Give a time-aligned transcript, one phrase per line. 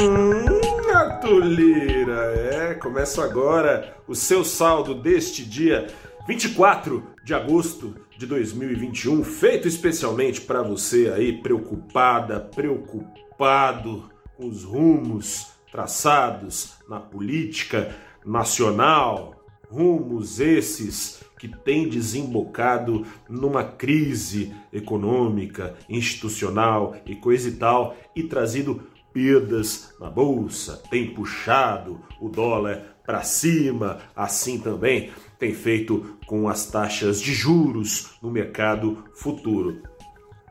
[0.00, 5.88] Hum, Arthur Lira, é, começa agora o seu saldo deste dia
[6.28, 15.48] 24 de agosto de 2021, feito especialmente para você aí preocupada, preocupado com os rumos
[15.72, 17.92] traçados na política
[18.24, 19.34] nacional,
[19.68, 28.80] rumos esses que têm desembocado numa crise econômica, institucional e coisa e tal, e trazido
[29.12, 36.66] perdas na bolsa, tem puxado o dólar para cima, assim também tem feito com as
[36.66, 39.82] taxas de juros no mercado futuro.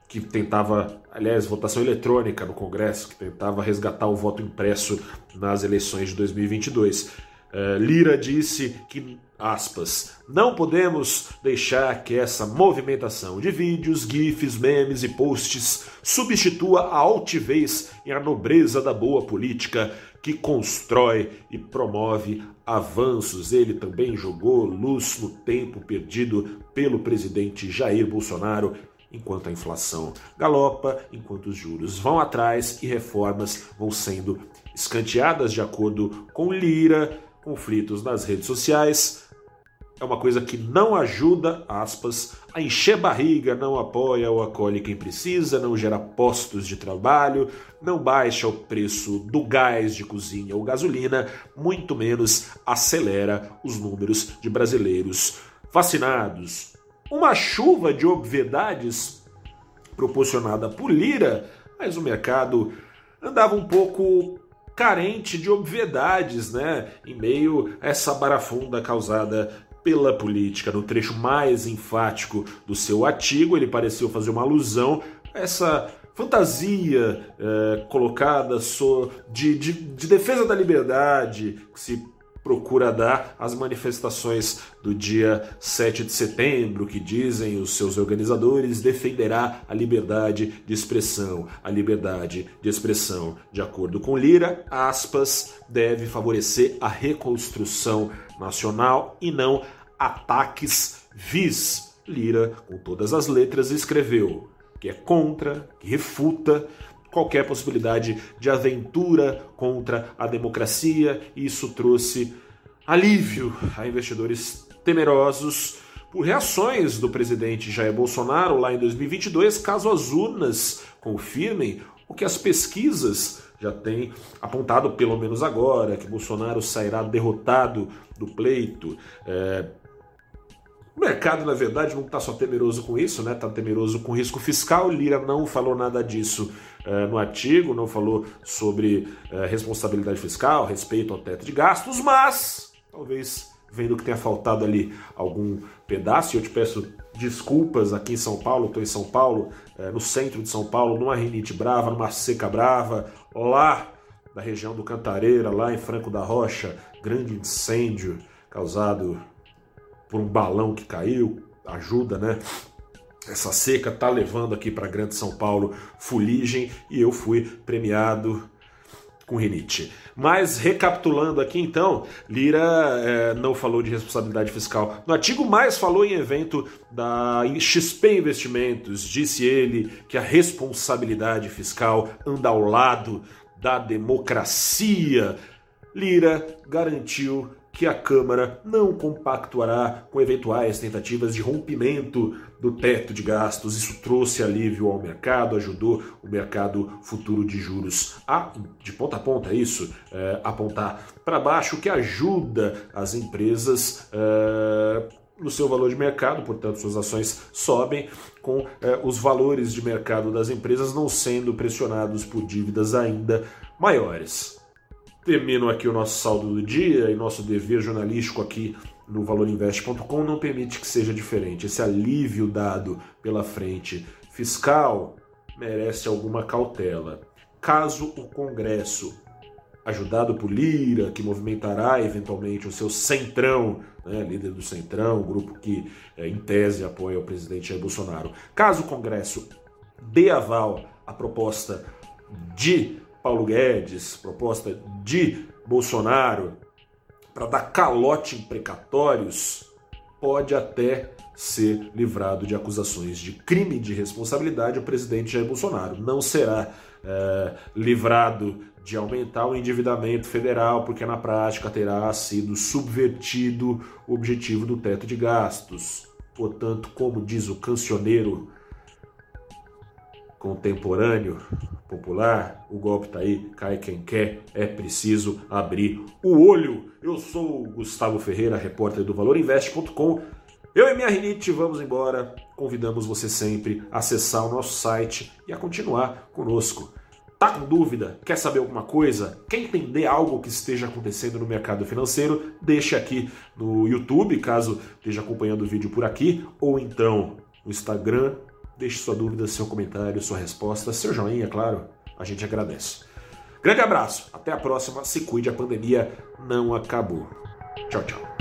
[0.07, 5.01] que tentava, aliás, votação eletrônica no Congresso, que tentava resgatar o voto impresso
[5.35, 7.11] nas eleições de 2022.
[7.55, 15.05] Uh, Lira disse que, aspas, não podemos deixar que essa movimentação de vídeos, gifs, memes
[15.05, 22.43] e posts substitua a altivez e a nobreza da boa política que constrói e promove
[22.67, 23.53] avanços.
[23.53, 28.75] Ele também jogou luz no tempo perdido pelo presidente Jair Bolsonaro
[29.13, 34.41] enquanto a inflação galopa, enquanto os juros vão atrás e reformas vão sendo
[34.75, 39.23] escanteadas de acordo com Lira, conflitos nas redes sociais.
[40.01, 44.97] é uma coisa que não ajuda, aspas, a encher barriga, não apoia ou acolhe quem
[44.97, 47.49] precisa, não gera postos de trabalho,
[47.81, 54.33] não baixa o preço do gás de cozinha ou gasolina, muito menos acelera os números
[54.41, 55.39] de brasileiros
[55.73, 56.75] vacinados.
[57.09, 59.23] Uma chuva de obviedades
[59.95, 61.49] proporcionada por Lira,
[61.79, 62.73] mas o mercado
[63.23, 64.41] andava um pouco
[64.75, 66.89] carente de obviedades, né?
[67.07, 69.51] Em meio a essa barafunda causada
[69.83, 70.73] pela política.
[70.73, 77.27] No trecho mais enfático do seu artigo, ele pareceu fazer uma alusão a essa fantasia
[77.39, 82.14] é, colocada so, de, de, de defesa da liberdade que se
[82.45, 89.63] procura dar às manifestações do dia 7 de setembro, que dizem os seus organizadores defenderá
[89.67, 91.49] a liberdade de expressão.
[91.65, 99.33] A liberdade de expressão, de acordo com Lira, aspas, deve favorecer a reconstrução nacional e
[99.33, 99.63] não
[99.99, 101.95] ataques vis.
[102.07, 104.51] Lira, com todas as letras, escreveu
[104.85, 106.69] que é contra, que refuta
[107.15, 112.35] qualquer possibilidade de aventura contra a democracia, e isso trouxe
[112.85, 115.79] alívio a investidores temerosos
[116.11, 122.25] por reações do presidente Jair Bolsonaro lá em 2022, caso as urnas confirmem o que
[122.25, 124.13] as pesquisas já têm
[124.43, 127.89] apontado, pelo menos agora, que Bolsonaro sairá derrotado
[128.19, 128.99] do pleito.
[129.25, 129.67] É,
[130.97, 133.33] o mercado, na verdade, não está só temeroso com isso, né?
[133.33, 134.89] Está temeroso com risco fiscal.
[134.89, 136.53] Lira não falou nada disso
[136.87, 142.73] uh, no artigo, não falou sobre uh, responsabilidade fiscal, respeito ao teto de gastos, mas
[142.93, 146.87] talvez vendo que tenha faltado ali algum pedaço, eu te peço
[147.19, 150.97] desculpas aqui em São Paulo, estou em São Paulo, uh, no centro de São Paulo,
[150.97, 153.89] numa rinite brava, numa seca brava, lá
[154.33, 158.19] da região do Cantareira, lá em Franco da Rocha, grande incêndio
[158.49, 159.21] causado
[160.09, 162.39] por um balão que caiu, ajuda, né?
[163.29, 168.49] Essa seca tá levando aqui para Grande São Paulo fuligem e eu fui premiado
[169.27, 169.93] com rinite.
[170.15, 172.61] Mas recapitulando aqui então, Lira
[173.03, 179.03] é, não falou de responsabilidade fiscal no artigo, mas falou em evento da XP Investimentos.
[179.03, 183.23] Disse ele que a responsabilidade fiscal anda ao lado
[183.57, 185.37] da democracia.
[185.95, 193.23] Lira garantiu que a Câmara não compactuará com eventuais tentativas de rompimento do teto de
[193.23, 193.77] gastos.
[193.77, 199.19] Isso trouxe alívio ao mercado, ajudou o mercado futuro de juros a, de ponta a
[199.19, 204.09] ponta, é isso, é, apontar para baixo, que ajuda as empresas.
[204.13, 208.09] É, no seu valor de mercado, portanto, suas ações sobem,
[208.41, 213.45] com é, os valores de mercado das empresas não sendo pressionados por dívidas ainda
[213.77, 214.64] maiores.
[215.25, 218.77] Termino aqui o nosso saldo do dia e nosso dever jornalístico aqui
[219.09, 221.65] no valorinvest.com não permite que seja diferente.
[221.65, 225.17] Esse alívio dado pela frente fiscal
[225.59, 227.23] merece alguma cautela.
[227.59, 229.19] Caso o Congresso,
[229.83, 235.91] ajudado por Lira, que movimentará eventualmente o seu centrão, né, líder do centrão, grupo que
[236.19, 239.49] é, em tese apoia o presidente Jair Bolsonaro, caso o Congresso
[240.13, 241.87] dê aval à proposta
[242.55, 246.59] de Paulo Guedes, proposta de Bolsonaro
[247.33, 249.65] para dar calote em precatórios,
[250.21, 255.99] pode até ser livrado de acusações de crime de responsabilidade o presidente Jair Bolsonaro.
[256.03, 256.71] Não será
[257.03, 264.67] é, livrado de aumentar o endividamento federal, porque na prática terá sido subvertido o objetivo
[264.67, 266.07] do teto de gastos.
[266.35, 268.51] Portanto, como diz o cancioneiro
[270.45, 271.39] contemporâneo,
[271.89, 276.93] popular, o golpe tá aí, cai quem quer, é preciso abrir o olho.
[277.03, 280.21] Eu sou o Gustavo Ferreira, repórter do ValorInvest.com.
[280.75, 282.35] Eu e minha rinite vamos embora.
[282.55, 286.93] Convidamos você sempre a acessar o nosso site e a continuar conosco.
[287.39, 288.21] Tá com dúvida?
[288.23, 289.43] Quer saber alguma coisa?
[289.49, 292.53] Quer entender algo que esteja acontecendo no mercado financeiro?
[292.61, 298.35] Deixe aqui no YouTube, caso esteja acompanhando o vídeo por aqui, ou então no Instagram,
[298.77, 301.87] Deixe sua dúvida, seu comentário, sua resposta, seu joinha, claro.
[302.19, 303.05] A gente agradece.
[303.63, 305.05] Grande abraço, até a próxima.
[305.05, 307.27] Se cuide, a pandemia não acabou.
[307.89, 308.34] Tchau, tchau.